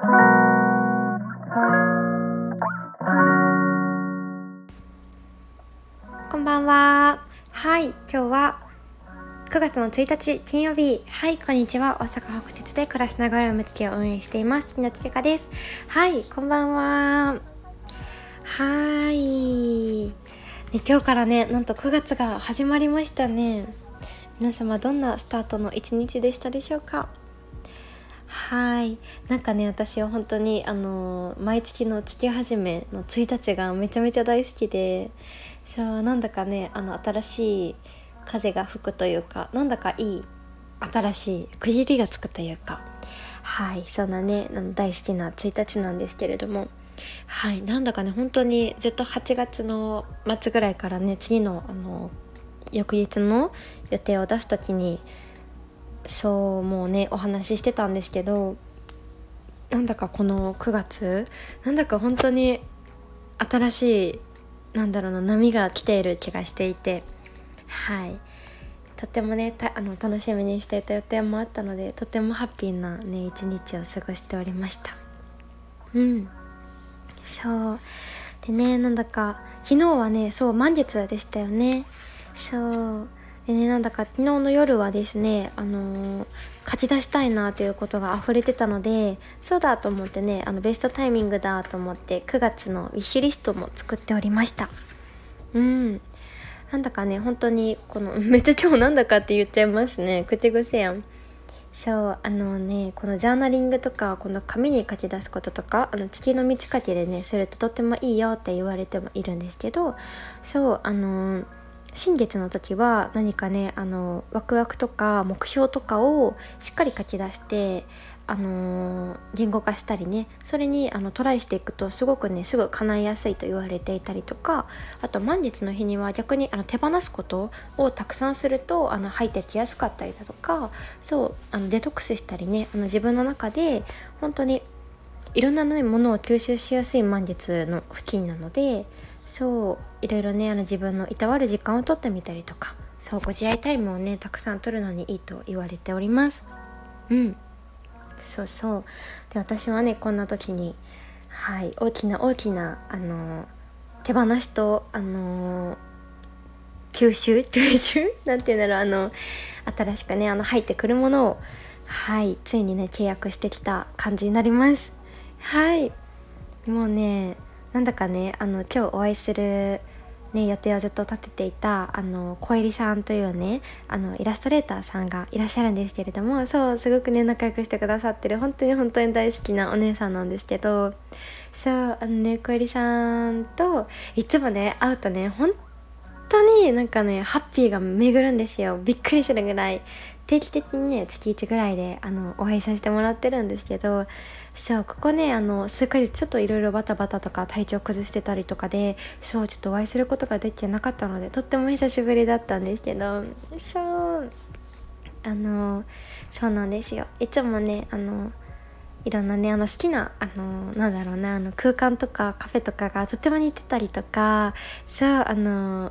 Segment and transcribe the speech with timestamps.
[0.00, 0.06] こ
[6.38, 7.22] んばんは。
[7.50, 8.62] はい、今日は
[9.50, 11.02] 9月の1日金曜日。
[11.06, 11.98] はい、こんにちは。
[12.00, 14.74] 大阪北節で暮らしながらむつきを運営しています。
[14.74, 15.50] 木野つけかです。
[15.88, 17.38] はい、こんばんは。
[18.44, 20.06] はい。
[20.06, 20.12] ね、
[20.72, 23.66] 今日からね、なんと9月が始まりましたね。
[24.40, 27.19] 皆様どんなスタートの一日でしたでしょうか？
[28.50, 28.98] はい。
[29.28, 35.12] なんかね私は本当にあの毎月の月始めの1日がめちゃめちゃ大好きで
[35.64, 37.76] そうなんだかねあの新しい
[38.24, 40.24] 風が吹くというかなんだかいい
[40.80, 42.80] 新しい区切りがつくというか
[43.44, 46.66] はいそんなね大好きな1日なんですけれども
[47.26, 50.06] はいなんだかね本当にずっと8月の
[50.40, 52.10] 末ぐらいからね次のあの
[52.72, 53.52] 翌日の
[53.90, 54.98] 予定を出す時に
[56.06, 58.56] そうもうねお話ししてたんですけど
[59.70, 61.26] なんだかこの9月
[61.64, 62.60] なんだか本当に
[63.38, 64.20] 新しい
[64.72, 67.02] なんだろうな波が来ている気がしていて
[67.66, 68.18] はい。
[68.96, 74.94] とてもねあの楽しみにしていた予定もあったのでとてもハッピーなね一日を過ごしておりました。
[75.94, 76.28] うん。
[77.24, 77.78] そう。
[78.46, 81.86] でねなんだか昨日はねそう満月でしたよね。
[82.34, 83.08] そう。
[83.46, 86.26] でねなんだか昨日の夜はですねあのー、
[86.70, 94.68] 書き出したいなということが溢れてたのでそうだと思ってねあのベストタイミングだと思って9月のウィッシュリストも作っておりました。
[95.54, 96.00] うん。
[96.70, 100.24] なんだかね本当にこの めっちゃ今日なんだかって言っちゃいますね。
[100.28, 101.02] 口癖やん。
[101.72, 109.94] そうあのねこのジャーナリングとかこの紙に書き出すこととかあの月の満ち欠けでねするととってもいいよって言われてもいるんですけど
[110.42, 111.44] そうあのー
[111.92, 117.84] 新月の時は何かねあのワクワクとか目標とかをしっかり書き出して
[118.30, 124.66] あの、言語化したりねそれにあのトライしていくとすごくねすぐ叶いやすいと言われていたりとか
[125.02, 130.70] あと満月の日には逆にあの手放すことをたくさんするとあの入ってきやすかったりだとか
[131.02, 133.82] そうあのデトックスしたりねあの自分の中で
[134.20, 134.62] 本当に
[135.34, 138.86] いろんな、ね、ものを吸収しやすい満月の付近なので
[139.40, 146.44] そういろいろねあの自分のいたわる時間をとってみたりとかそうご自愛タイムをねたくさん取るのにいいと言われております。
[147.08, 147.36] うん。
[148.20, 148.84] そうそう。
[149.32, 150.74] で私はねこんな時に
[151.30, 153.48] はい大きな大きなあの
[154.04, 155.78] 手放しとあの
[156.92, 158.12] 吸収吸収？
[158.26, 158.78] なんて言うんだろう。
[158.82, 159.10] あの
[159.74, 161.40] 新しくねあの入ってくるものを
[161.86, 164.92] はいついにね契約してきた感じになります。
[165.38, 165.92] はい。
[166.66, 167.38] もうね
[167.72, 169.80] なんだかねあの今日お会いする
[170.32, 180.94] ね、予定をずっと立てていたあの小入さんというねあのイラストレーターさんがいらっしゃるんですけれどもそうすごくね仲良くしてくださってる本当に本当に大好きなお姉さんなんですけど
[181.52, 185.50] そうあのね小入さんといつもね会うとね本
[186.28, 188.78] 当になんかねハッピーが巡るんですよ。
[188.82, 189.82] びっくりするぐらい。
[190.30, 194.06] 定期的にね月1ぐらいであのお会いさせてもらってるんですけど
[194.54, 203.24] そうここねあの数ヶ月ちょっといろいろバタバタとか体調崩してたりとかでそうちょっとお会いすることができてなかったのでとっても久しぶりだったんですけど
[203.58, 203.80] そ
[204.20, 204.30] う
[205.24, 205.82] あの
[206.30, 207.08] そうなんですよ。
[207.18, 208.30] いつもねあの
[209.04, 214.54] いろんなねあの好きなあのなんだろうなあの空間とかカフェとかがとっても似てたりとか
[214.86, 215.90] そうあの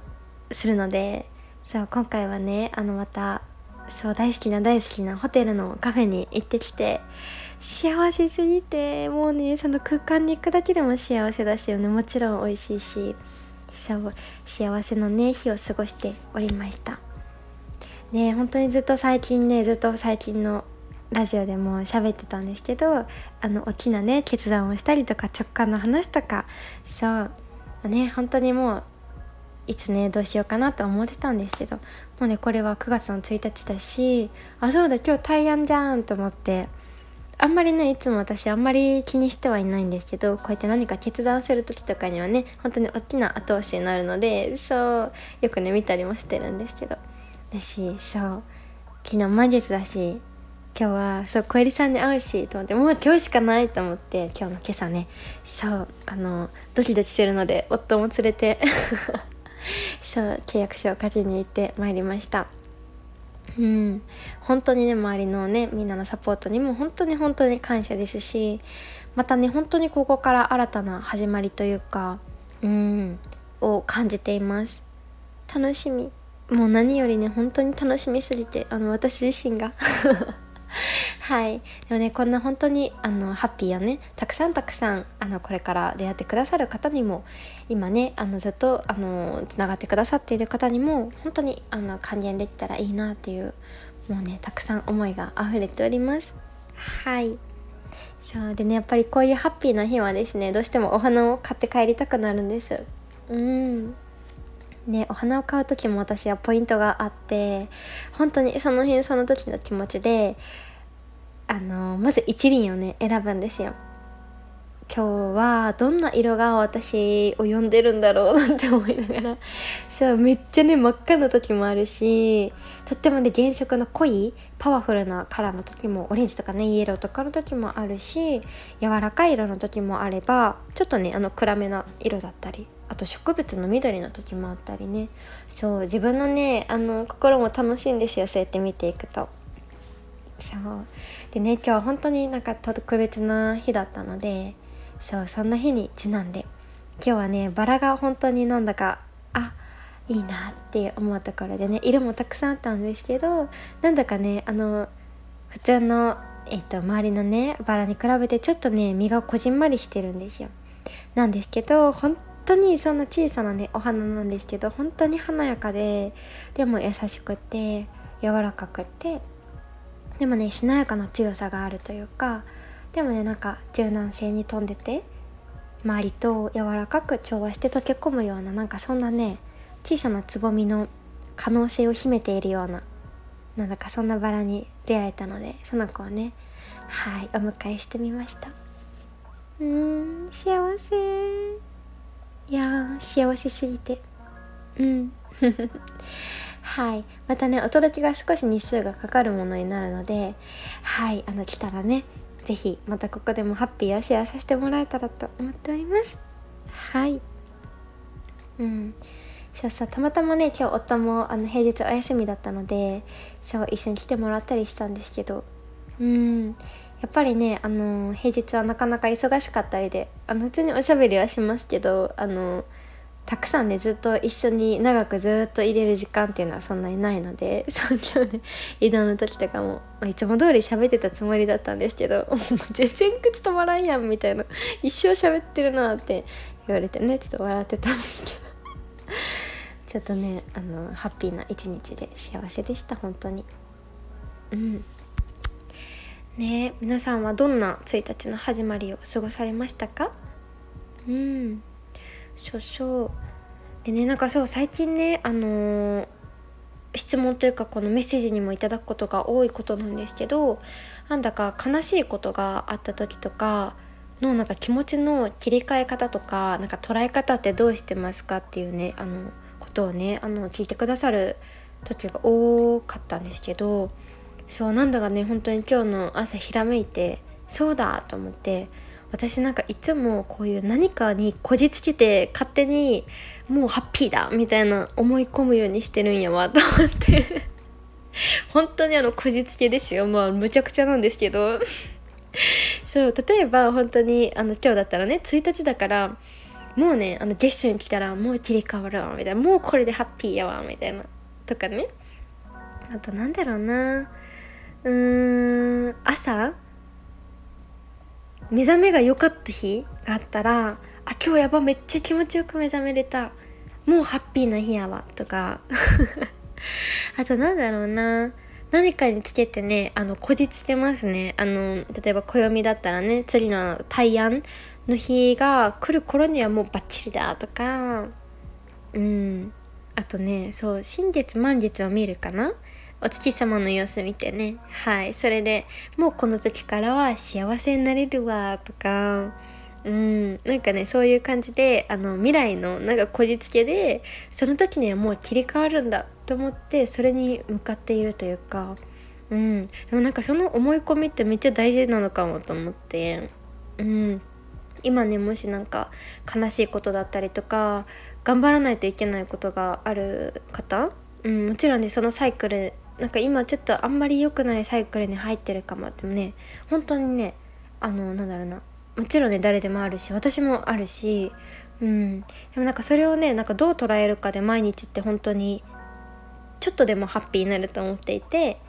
[0.49, 1.29] するので
[1.61, 3.41] そう今回はねあのまた
[3.89, 7.01] そう大好きな大好きなホテルのカフェに行ってきて
[7.59, 13.15] 幸せすぎてもうねその空間に行くだけでも幸せだしよねもちろん美味しいし
[14.45, 16.99] 幸せのね日を過ごしておりました。
[18.11, 20.63] ね本当にずっと最近ねずっと最近の
[21.11, 23.05] ラジオでも喋ってたんですけど
[23.41, 26.45] あの大きなね決断をしたりとか直感の話とか
[26.85, 27.07] そ
[27.83, 28.83] うね本当にもう
[29.69, 31.81] いつねどうしようかなと思ってたんですけども
[32.21, 36.67] うねこれは9月の1日だしあそうだ今日大安じゃんと思って
[37.37, 46.97] あんまりねいつも私あんまり気にしてはいないんですけどこうやって何か決断する時とかにはね本当に大きな後押しになるのでそうよくね見たりもしてるんですけど。
[47.53, 48.43] だしそう
[49.03, 50.21] 昨日満月だし
[50.79, 55.07] 今日はそう小入さんに会うしと思ってもう今日しかないと思って今日の今朝ね。
[55.43, 58.59] そうあのドキドキするので夫も連れて。
[60.01, 62.47] そう契約書を書きに行ってまいりました。
[63.57, 64.01] うん。
[64.41, 68.61] 本当にね周りのねみんなのサポートにも本当に本当に感謝ですし
[69.15, 72.19] またね本当にここから新たな始まりというか
[72.61, 73.19] うん
[73.61, 74.81] を感じています。
[75.53, 76.11] 楽しみ。
[76.49, 79.73] もう何よりね本当に楽しみすぎてあの私自身が。
[81.29, 81.61] はい。
[81.87, 87.23] でもねこんな本当にあのハッピーをねたくさんたくさんあのこれから出会ってくださる方にも
[87.69, 93.53] 今ねあのずっとあのつながってくださっている方にも本当にあの還元できたらいいなっていう
[94.07, 96.33] もうねたくさん思いが溢れております。
[97.03, 97.37] はい。
[98.23, 102.83] そうでねやっぱりこういうハッピーな日はですねどうしてもお花を買って帰りたくなるんです。
[103.29, 103.93] うん。
[104.87, 107.69] ねお花を買う時も私はポイントがあって
[108.13, 110.35] 本当にその日その時の気持ちで
[111.51, 113.73] あのまず一輪をね選ぶんですよ。
[114.87, 119.37] 今日はどんな色が私を呼んでるんだろうなんて思いながら。
[119.89, 122.53] そうめっちゃね真っ赤な時もあるし
[122.85, 128.41] とってもね原色の濃いパワフルなカラーの時もオレンジとかねイエローとかの時もあるし
[128.79, 135.09] 柔らかい色の時もあればちょっとねあの暗めな色だったりあと植物の緑の時もあったりね。
[135.49, 139.29] そう自分のねあの心も楽しいんですよそうやって見ていくと。
[140.39, 140.85] そう。
[141.31, 144.55] でね今日本当になんか特別な日だったので
[144.99, 146.45] そうそんな日にちなんで
[146.97, 148.99] 今日はねバラが本当になんだか
[149.33, 149.53] あ
[150.07, 153.49] いいなって思うところでね色もたくさんあったんですけど
[153.81, 154.89] なんだかねあの
[155.49, 156.17] 普通の、
[156.47, 160.49] えーと、周りのねバラに比べてちょっとね実がこじんまりしてるんですよ。
[161.15, 166.13] なんですけど本当にそんな小さなねお花なんですけど本当に華やかで
[166.53, 167.87] でも優しくて
[168.21, 169.21] 柔らかくて
[170.19, 172.43] でもねしなやかな強さがあるというか
[172.93, 175.03] でもねなんか柔軟性に富んでて
[175.83, 179.37] 周りと柔らかく調和して溶け込むようななんかそんなね
[179.83, 180.87] 小さなつぼみの
[181.35, 182.83] 可能性を秘めているような
[183.55, 186.33] なんだかそんなバラに出会えたのでその子をね
[186.87, 188.49] はいお迎えしてみました。
[189.59, 190.95] うーん幸せ。
[192.49, 194.01] いや幸せすぎて。
[194.77, 195.11] うん。
[196.69, 197.03] はい。
[197.27, 200.35] またねお届けが少し日数がかかるものになるので
[200.83, 201.23] はい。
[201.27, 202.03] あの来たらね
[202.45, 206.19] 是非またここでもハッピーをシェアさせてもらえたらと思っております。
[206.69, 207.19] はい。
[208.59, 208.93] うん。
[209.51, 213.03] そうそうたまたまね今日夫もあの平日お休みだったので
[213.41, 215.43] そう一緒に来てもらったりしたんですけど
[215.99, 216.55] うん。
[217.01, 222.63] やっぱりねあの平日はなかなか忙しかったりであの普通におしゃべりはしますけどあの
[223.29, 228.41] たくさんねずっと一緒に長くずっと入れる時間っていうのはそんなにないので そう今日ね
[228.79, 232.27] 移動の時とかも、まあ、いつも通り喋ってたつもりだったんですけど
[232.71, 234.45] 全然口止まらんやんみたいな
[234.81, 236.25] 一生喋ってるなって
[236.65, 238.49] 言われてねちょっと笑ってたんですけど。
[239.89, 243.45] ちょっとねあのハッピーな一日で幸せでした本当に。
[244.51, 244.83] うん。
[246.35, 250.09] ね皆さんはどんな1日の始まりを過ごされましたか？
[251.07, 251.61] うん。
[252.39, 253.11] そうそ
[253.83, 256.07] うでねなんかそう最近ねあのー、
[256.95, 260.59] 質問というかこのメッセージにもいただくことが多いことなんですけど
[261.09, 263.75] なんだか悲しいことがあった時とか
[264.21, 271.35] のなんか気持ちの切り替え方とかなんか捉え方ってどうしてますかっていうねあのことをねあの聞いてくださる
[271.83, 273.91] 時が多かったんですけど
[274.47, 278.69] そうなんだかね本当に今日の朝ひらめいてそうだと思って
[279.11, 283.05] 私なんかいつもこういう何かにこじつけて勝手に
[283.47, 287.49] もうハッピーだみたいな思い込むようにしてるんやわと思って。
[288.53, 290.05] 本当にあのこじつけですよ。
[290.05, 291.59] まあむちゃくちゃなんですけど。
[292.85, 296.17] そう例えば本当にあの今日だったらね1日だから
[296.75, 301.03] もうねあの月初に来たらもう切り替わるわみたいなもうこれでハッピーやわみたいな
[301.45, 301.87] とかね。
[302.93, 304.09] あとなんだろうな。
[304.83, 306.53] うーん朝
[308.51, 313.31] 目覚めが良かった日があったらあ今日やばめっちゃ気持ちよく目覚めれた。
[313.85, 315.61] もうハッピーな日やわとか。
[317.17, 318.31] あとなんだろうな。
[318.69, 321.33] 何かにつけてねあのこじつけますね。
[321.37, 324.43] あの例えば暦だったらね次の大安
[324.87, 328.05] の日が来る頃にはもうバッチリだとか。
[328.93, 329.51] うん。
[329.95, 332.53] あとねそう新月満月を見るかな。
[333.01, 334.57] お月様の様子見てね。
[334.83, 335.13] はい。
[335.13, 335.65] それで
[335.97, 339.33] もうこの時からは幸せになれるわとか。
[339.85, 340.39] うん。
[340.43, 348.75] なんかねそういう感じであの未来のなんかこじつけでその時にはもう切り替わるんだと思ってそれに向かっているというか。
[349.29, 349.65] うん。
[349.65, 353.29] でもなんかその思い込みってめっちゃ大事なのかもと思って。
[353.77, 354.21] うん。
[354.83, 355.91] 今ねもしなんか
[356.33, 357.85] 悲しいことだったりとか
[358.23, 360.91] 頑張らないといけないことがある方、
[361.23, 366.33] うん、もちろんねそのサイクルなんか今ちょっとあんまり良くないサイクルに入ってるかもってもね
[366.69, 367.33] 本当にね
[367.79, 368.61] あのなんだろうな
[368.97, 371.31] もちろんね誰でもあるし私もあるし
[371.81, 372.27] うんで
[372.57, 375.63] もなんかそれをねなんかどう捉えるかで毎日って本当に
[376.59, 378.59] ちょっとでもハッピーになると思っていて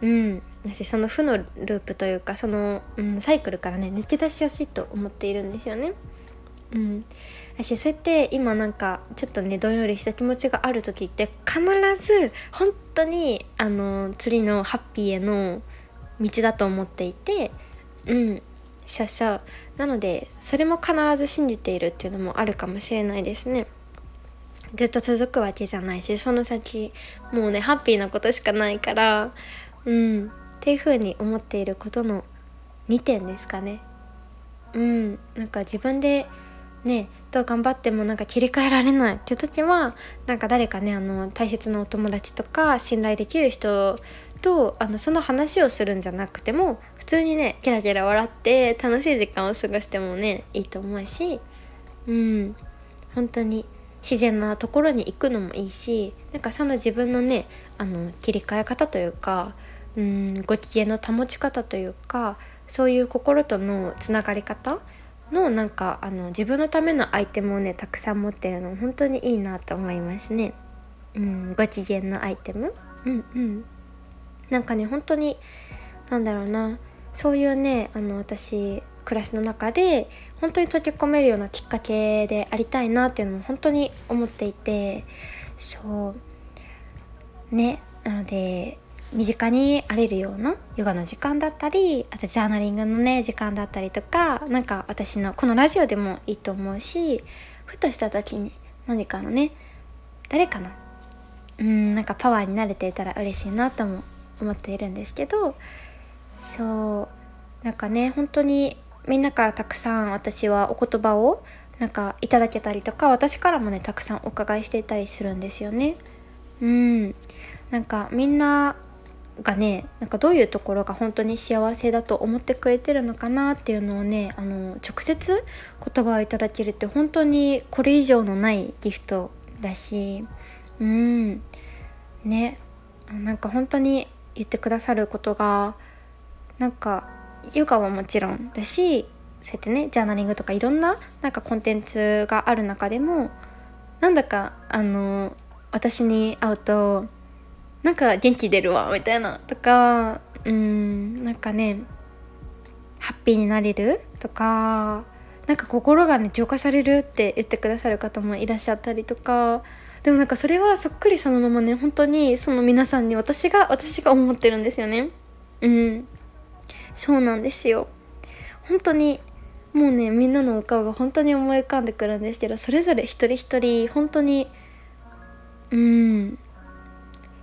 [0.00, 5.94] うん私その負のループというかその、うん、サイクルからね抜け出しやすいと思っているんですよね。
[6.72, 7.04] うん、
[7.54, 11.60] 私そうやって今なんかちょっとねどんよりした気持ちがある時って必
[12.00, 15.62] ず本当にあの次のハッピーへの
[16.20, 17.50] 道だと思っていて
[18.06, 18.42] うん。
[18.86, 19.40] そうそう。
[19.76, 23.66] なのでそれも必ず信じているっていうのもあるかもしれないですね。
[24.74, 26.92] ずっと続くわけじゃないしその先
[27.32, 29.32] もうねハッピーなことしかないから
[29.84, 30.26] うん。
[30.26, 32.24] っていう風に思っていることの
[32.88, 33.80] 2点ですかね。
[34.74, 35.18] うん。
[35.34, 36.26] なんか自分で
[36.84, 39.94] ねどう頑張ってもなんか切り替えられないって時は
[40.26, 43.98] なんか誰かねあの大切なお友達とか信頼できる人
[44.40, 51.40] とあのその話をするんじゃなくても普通にねキラキラ笑って楽しい時間を過ごしてもねいいと思うし
[52.06, 52.56] うん。
[53.14, 53.66] 本当に
[54.02, 57.46] 自然なところに行くのもいいしなんかその自分のね
[57.76, 59.54] あの切り替え方というか
[59.96, 64.78] うんご機嫌の保ち方というかそういう心とのつながり方
[65.32, 70.54] のなんかあの自分のためのアイテムをねたくさん持ってるの本当にいいなと思いますね。
[71.14, 72.74] うんご機嫌のアイテム。
[73.04, 73.64] うんうん。
[74.50, 75.36] なんかね本当に
[76.10, 76.78] なんだろうな。
[77.14, 80.08] そういうねあの私暮らしの中で
[80.40, 85.04] 本当に溶け込めるようなきっかけでありたいなっていうのも本当に思っていて。
[85.58, 86.14] そ
[87.52, 87.54] う。
[87.54, 88.78] ねなので
[89.12, 97.22] 身近にあれるようなヨガの時間だったりあとジャーナリングのね時間だったりとか何か私のこのラジオでもいいと思うし
[97.64, 98.52] ふとした時に
[98.86, 99.52] 何かのね
[100.28, 100.70] 誰かの
[101.58, 104.04] うんなんかパワーに慣れていたら嬉しいなとも
[104.40, 105.56] 思っているんですけど
[106.56, 107.08] そ
[107.62, 108.76] うなんかね本当に
[109.08, 111.44] みんなからたくさん私はお言葉を
[111.80, 115.96] なんかいただけたりとか私からもねたくさんお伺いしていたりするんですよね。
[116.60, 117.14] うん
[117.70, 118.76] なんかみんな
[119.42, 125.44] がねなんかどういうところが本当に幸せだと思ってくれてるのかなっていうのをねあの直接
[125.94, 129.30] 言葉をいただけるって本当にこれ以上のないギフト
[129.60, 130.26] だし
[130.78, 131.42] うん。
[132.24, 132.58] ね。
[133.10, 135.74] なんか本当に言ってくださることが
[136.58, 137.08] なんか
[137.54, 139.06] ヨガはもちろんだし
[139.42, 143.30] そうやってねジャーナリングとかいろんななんかコンテンツがある中でも
[144.00, 145.34] なんだかあの
[145.72, 147.06] 私に会うと
[147.82, 149.40] なんか元気出るわみたいな。
[149.46, 151.80] とかうんなんかね
[152.98, 155.04] ハッピーになれるとか
[155.46, 159.62] なんか心がね浄化されるって言ってくださる方もいらっしゃったりとか
[160.02, 165.10] でもなんかそれはそっくりそのままね本当にその皆さんに私が私が思ってるんですよね。
[165.60, 166.08] うん。
[166.94, 167.88] そうなんですよ。
[168.62, 169.20] 本当に
[169.72, 174.48] もうねみんなのお顔が本当に思い浮かんでくるんですけどそれぞれ一人一人本当に
[175.70, 176.38] うん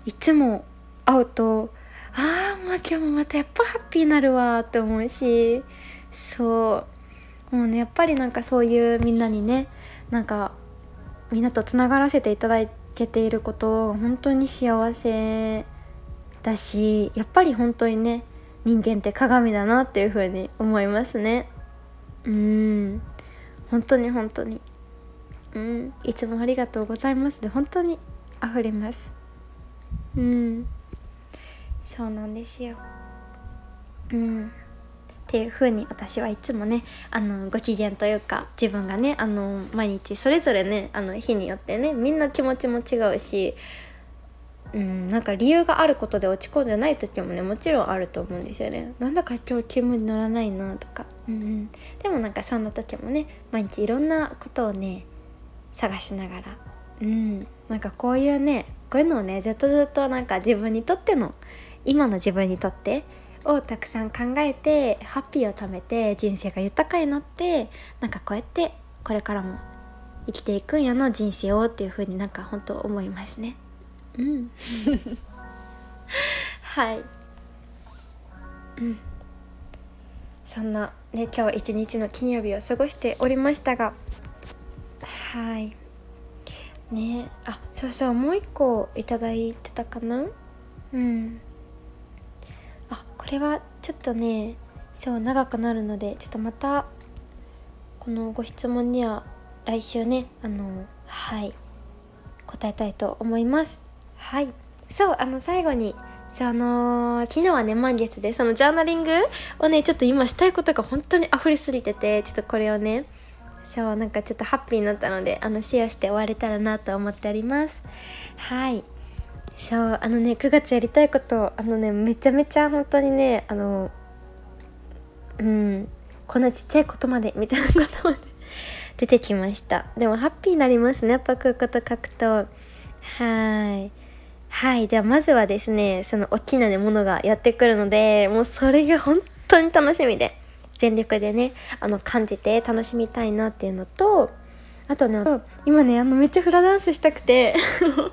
[0.08, 0.64] いつも
[1.04, 1.70] 会うと
[2.14, 5.62] ああもう今日もまたやっぱハッピーになるわって思うし
[6.14, 6.86] そ
[7.52, 9.68] うもうねやっぱりなんかそういうみんなにね
[10.10, 10.54] なんか
[11.30, 15.66] みんなとつながらせていただけていること本当に幸せ
[16.42, 18.24] だしやっぱり本当にね
[18.64, 21.50] 人間って鏡だなっていう風に思いますね。
[22.24, 23.02] うん。
[23.72, 24.62] 本当に本当に。
[25.54, 25.94] うん。
[26.04, 28.00] いつもありがとうございますで本当に
[28.42, 29.17] 溢れます。
[30.16, 30.68] うん。
[31.84, 32.78] そうなんですよ。
[34.12, 34.52] うん。
[35.28, 43.54] っていう風に私はいつもねあのご機嫌というか自分がねあの毎日それぞれねあの日によってねみんな気持ちも違うし
[44.74, 48.94] うんなんか理由があることで落ち込んでない時もねもちろんあると思うんですよね。
[49.00, 51.70] なんだか今日気分に乗らないなとか、うんうん、
[52.02, 55.04] でもなんかそんな時もね毎日いろんなことをね
[55.74, 56.58] 探しながら。
[57.02, 57.48] うん。
[57.70, 61.34] なんかこういうねこういうのをねずっとずっとなんか自分にとっての
[61.86, 63.04] 今の自分にとって
[63.44, 67.70] をたくさん考えてハッピーを貯めて人生が豊かになって
[68.00, 69.58] なんかこうやってこれからも
[70.26, 73.56] 生きていくんやな人生をっていう風になんか本当思いますね。
[74.18, 74.52] うん。
[76.62, 77.04] はい。
[78.82, 79.00] うん。
[80.46, 83.94] そんなね今日一日の金曜日を過ごしておりましたが
[85.34, 85.87] はい。
[86.92, 87.30] ね。
[87.46, 90.26] あそうそうもう一個いただいてたかな？
[90.94, 91.42] うん。
[92.90, 94.56] あこれはちょっとね
[94.94, 96.86] そう長くなるのでちょっとまた
[98.00, 99.24] このご質問には
[99.66, 101.54] 来週ねあのはい
[102.46, 103.80] 答えたいと思います。
[104.16, 104.48] はい。
[104.90, 105.94] そうあの最後に
[106.32, 109.12] そうあのー、昨日はね満月でそのジャーナリング
[109.60, 113.06] をねちょっと今したいことが本当に溢れすぎててちょっとこれをね
[113.68, 117.84] そうなんかちょっとハッピーになったのであのシェアして終われたらなと思っております。
[118.38, 118.84] はい。
[119.58, 123.92] そうあのね9月やりたいことあのねめちゃめちゃ本当にねあの
[125.40, 125.90] うん
[126.28, 128.20] こんなちっちゃいことまでみたいなことまで
[128.96, 129.86] 出てきました。
[129.98, 132.46] でもハッピーになりますねやっぱこういうこと書くとは
[133.84, 133.92] い。
[134.50, 134.88] はい。
[134.88, 139.20] ではまずはですねその大きな、ね、ものがやってくるのでもうそれが本
[139.50, 140.47] 当に楽しみで。
[140.78, 144.30] 全力でねあの感じて楽しみたいなっていうのと
[144.88, 145.24] あとね
[145.66, 147.56] 今ねあのめっちゃフラダンスしたくて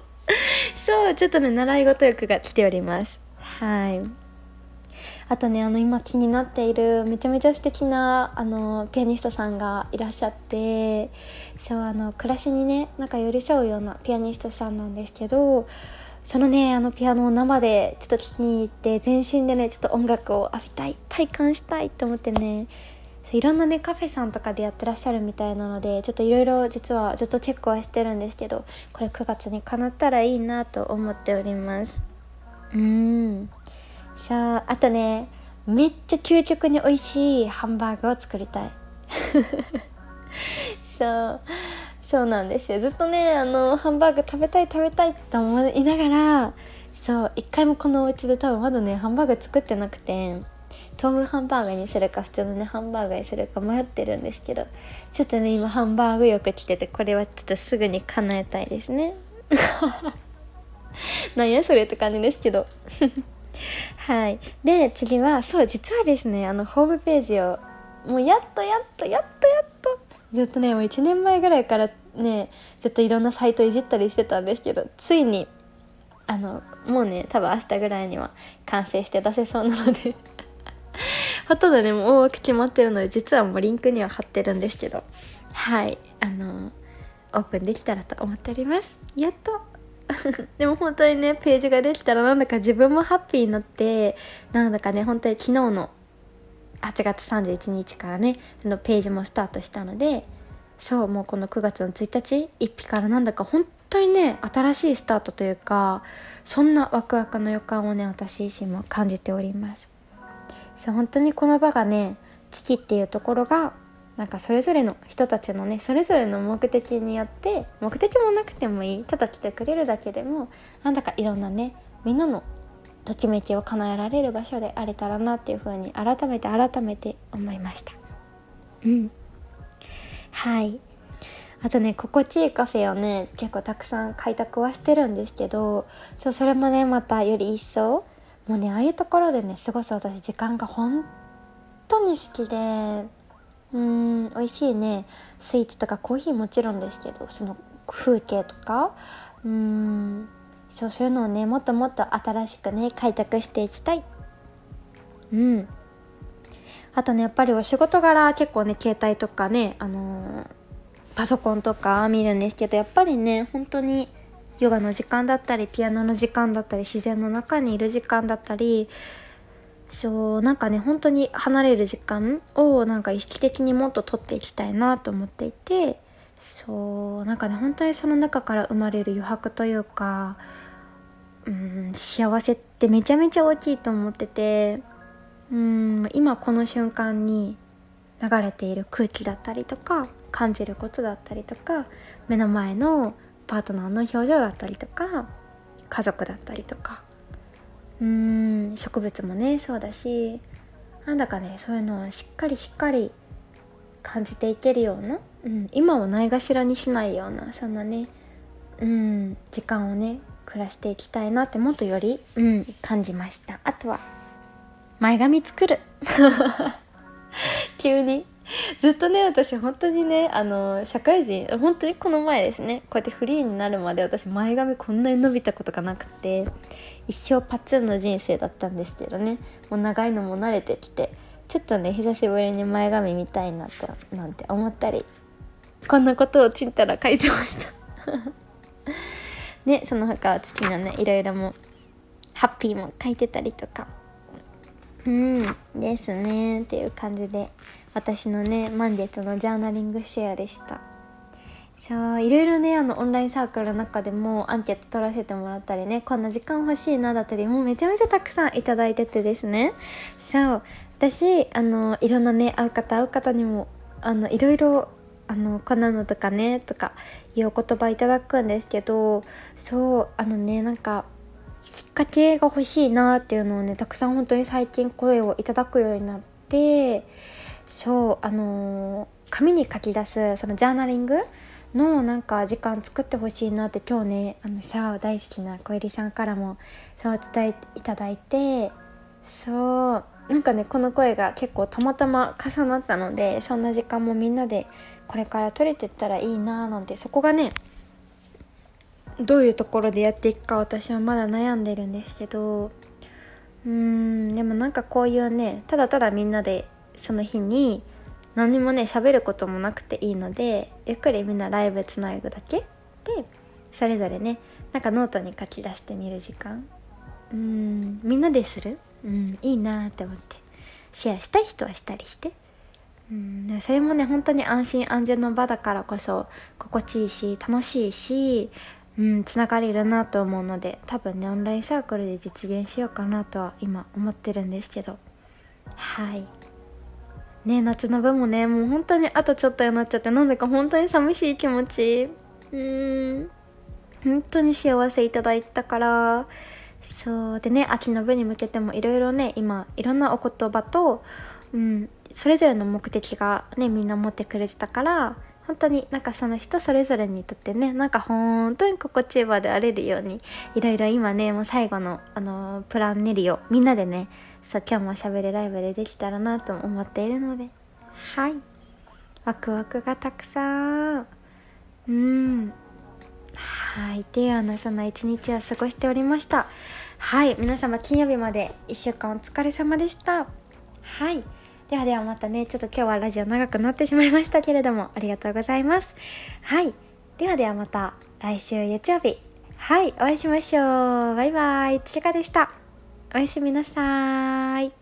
[0.75, 3.21] そうちょっとね習い事欲が来ております。
[3.39, 4.25] はい。
[5.29, 11.11] あとねあの今気になっているめちゃめちゃ素敵なあなピアニストさんがいらっしゃって
[11.59, 15.67] そうあの暮らしにねなんか寄り添うようなピアニストさんなんですけど
[16.25, 22.67] そのねあのピアノを生でちょっと聴きに行って全身でねちょっと音楽を浴びたい体感したいって思ってね。
[23.23, 32.03] そういろんなねカフェさんとかでやってらっしゃるみたいなのでちょっといろいろ実はずっとチェックはしてるんですけどこれ9月にかなったらいいなと思っております。
[32.75, 33.49] うん。
[34.17, 35.29] そうあとね
[35.67, 38.71] めっちゃ究極に美味しいハンバーグを作りたい。
[40.83, 41.41] そう。
[42.05, 42.81] そうなんですよ。
[42.81, 46.53] ずっとねあのハンバーグ食べたい食べたいと思いながら
[46.93, 50.43] そう一回もこのお家で多分まだねハンバーグ作ってなくて
[51.03, 54.67] 豆腐ハンバーグにするか普通のねハンバーグにするか迷ってるんですけど
[55.13, 59.15] ちょっとね今ハンバーグよく来ててこれはちょっとすぐに叶えたいですね。
[61.35, 62.67] なんやそれって感じですけど。
[63.97, 64.39] はい。
[64.63, 67.59] で次はそう実はですねあのホームページを
[68.07, 70.04] もうやっとやっとやっとやっと
[70.35, 72.51] ずっとねもう1年前ぐらいからね
[72.81, 75.47] ずっといろんなサイトいじったりしてたんですけどついに
[76.27, 78.33] あのもうね多分明日ぐらいには
[78.67, 80.15] 完成して出せそうなので
[81.49, 85.05] ほとんどねもう大きく決まってるので実はもうリンクには貼ってるんですけど
[85.53, 86.73] はいあの
[87.35, 88.99] オープンできたらと思っております。
[89.17, 89.61] やっと。
[90.59, 94.17] でも本当にねページができたらなんだか自分もハッピーになって
[94.53, 95.91] なんだかね本当に昨日の
[96.85, 100.27] 8月31日からねそのページもスタートしたので
[100.79, 106.03] そうもうこの9月の1日1日からなんだか本当にね新しいスタートというか
[106.45, 109.89] そんなワクワクの予感をね私自身も感じております。
[110.77, 112.17] そう本当にこの場がね
[112.51, 113.73] 月っていうところが
[114.17, 120.49] なんかそれぞれの人たちのねそれぞれの目的によって目的もなくてもいいただ来てくれるだけでも
[120.83, 122.43] なんだかいろんなねみんなの
[123.05, 127.93] ときめきを叶えられる場所であれたらなっていうふうに改めて改めて思いました。
[128.85, 129.11] うん。
[130.31, 130.81] はい。
[131.63, 135.87] あとね心地いいカフェをね結構たくさん開拓はしてるんですけど
[136.19, 138.05] そうそれもねまたより一層
[138.47, 141.07] もうねああいうところでね過ごす私時間が本
[141.89, 143.07] 当に好きで
[143.73, 145.07] うん美味しいね。
[145.41, 148.95] スイーツとかコーヒーもちろんですけどその風景とか
[149.45, 150.29] うん。
[150.75, 154.03] そうそういうのをねもっともっと新しくね開拓していきたい。
[155.33, 155.69] うん。
[156.97, 160.47] あとねやっぱりお仕事柄結構ね携帯とかねあのー、
[161.15, 164.09] パソコンとか見るんですけどやっぱりね本当に
[164.59, 168.89] ヨガの時間だったりピアノの時間だったり自然の中にいる時間だったり
[169.91, 176.01] そうなんかね本当に離れる時間をなんか意識的にもっと取っていきたいなと思っていて
[176.41, 180.37] そうなんかね本当にその中から生まれる余白というか
[181.47, 184.81] うん幸せってめちゃめちゃ大きいと思ってて
[185.53, 187.57] うん今この瞬間に
[188.23, 191.87] 流れている空気だったりとか感じることだったりとか
[192.29, 193.15] 目の前の
[193.47, 195.29] パートナーの表情だったりとか
[195.89, 197.03] 家族だったりとか
[198.01, 200.41] うん植物もねそうだし
[201.07, 203.11] なんだかねそういうのはしっかりしっかり
[204.03, 208.09] 感じていけるような、うん、今をないがしらにしないようなそんなね、
[208.81, 213.61] うん、時間をね暮らしていきたいなってもっとより、うん、感じました。
[213.65, 214.01] あとは
[215.01, 215.81] 前髪作る。
[217.79, 218.27] 急に。
[218.79, 226.47] ずっとね私本当にねあの社会人本当にこの前ですねこうやってフリーになるまで私前髪こんなに伸びたことがなくて
[227.09, 229.39] 一生パツンの人生だったんですけどね
[229.71, 231.13] もう長いのも慣れてきて
[231.49, 235.05] ちょっとね久しぶりに前髪見たいなとなんて思ったり
[235.89, 237.73] こんなことをちんたら書いてました
[239.65, 241.55] ねその他は月のねいろいろも
[242.35, 243.87] ハッピーも書いてたりとか。
[245.07, 246.63] うんですね。
[246.63, 247.51] っていう感じで
[247.93, 250.81] 私のね満月のジャーナリングシェアでした。
[251.79, 259.75] そういろいろねあのオンラインサークルの中でもアンケート取らせてもらったりねこんな時間欲しいなだったりもうめちゃめちゃたくさん頂いててですね。
[260.17, 260.63] そう
[260.97, 263.69] 私あのいろんなね会う方会う方にも
[264.01, 264.89] あのいろいろ
[265.27, 266.93] あのこんなのとかねとか
[267.35, 269.25] いうお言葉いただくんですけど
[269.57, 271.05] そうあのねなんか
[271.63, 277.07] きっかけが欲しいなっていうのをねたくさん本当に最近声をいただくようになって
[277.67, 281.17] そうあの、紙に書き出すそのジャーナリング
[281.75, 286.57] のなんか時間作ってほしいなって今日ねあのシャワー大好きな小入さんからも
[286.97, 288.71] そう伝えいただいて
[289.25, 294.67] そうなんかねこの声が結構たまたま重なったのでそんな時間もみんなで
[295.09, 297.53] これから取れてったらいいなーなんてそこがね
[299.21, 302.73] どういうところでやっていくか私はまだ悩んでるんですけど
[303.65, 307.83] うーんでもなんかこういうねただただみんなでその日に
[308.35, 312.59] 何もね喋ることもなくていいのでゆっくりみんなライブつなぐだけ？
[312.59, 312.67] で
[313.73, 314.39] それぞれね
[314.73, 316.67] なんかノートに書き出してみる時間？
[317.33, 318.79] うんみんなでする？
[319.05, 320.37] うんいいなって思って。
[320.93, 322.31] シェアしたい人はしたりして。
[323.11, 326.27] うんそれもね本当に安心安全の場だからこそ
[326.59, 328.51] 心地いいし楽しいし
[328.99, 334.99] うんつながれるなと思うので多分ねオンラインサークルで実現しようかなとは今思ってるんですけど。
[335.77, 336.25] はい。
[337.45, 342.09] ね夏の分もねもう本当にあとちょっとになっちゃってなんだか本当に寂しい気持ち。
[342.53, 343.31] うん。
[344.03, 346.27] 本当に幸せいただいたから。
[346.83, 347.41] そう。
[347.41, 351.03] でね秋の部に向けてもいろいろね今いろんなお言葉と、
[351.53, 360.23] うん、それぞれの目的がねみんな持ってくれてたから本当になんかその人それぞれにとってねなんか本当に心地いい場であれるように
[360.55, 364.09] いろいろ今ねもう最後のあのプラン練りをみんなでね
[364.43, 367.49] そう今日もしゃべるライブでできたらなと思っているので。
[368.15, 368.35] はい。
[369.25, 371.07] ワクワクがたくさん。
[371.89, 372.53] うん。
[373.35, 374.03] はい。
[374.03, 376.47] っていうようなそんな一日を過ごしておりました。
[376.99, 377.37] はい。
[377.39, 380.27] 皆様金曜日まで1週間お疲れ様でした。
[380.83, 385.95] はいではではまたねちょっと今日はラジオ長くなってしまいましたけれどもありがとうございます。
[386.43, 386.75] はい。
[387.19, 389.19] ではではまた来週月曜日。
[389.57, 389.93] はい。
[389.93, 391.17] お会いしましょう。
[391.17, 391.81] バイバイ。
[391.81, 392.51] つりかでした。
[393.15, 394.73] おやすみなさい。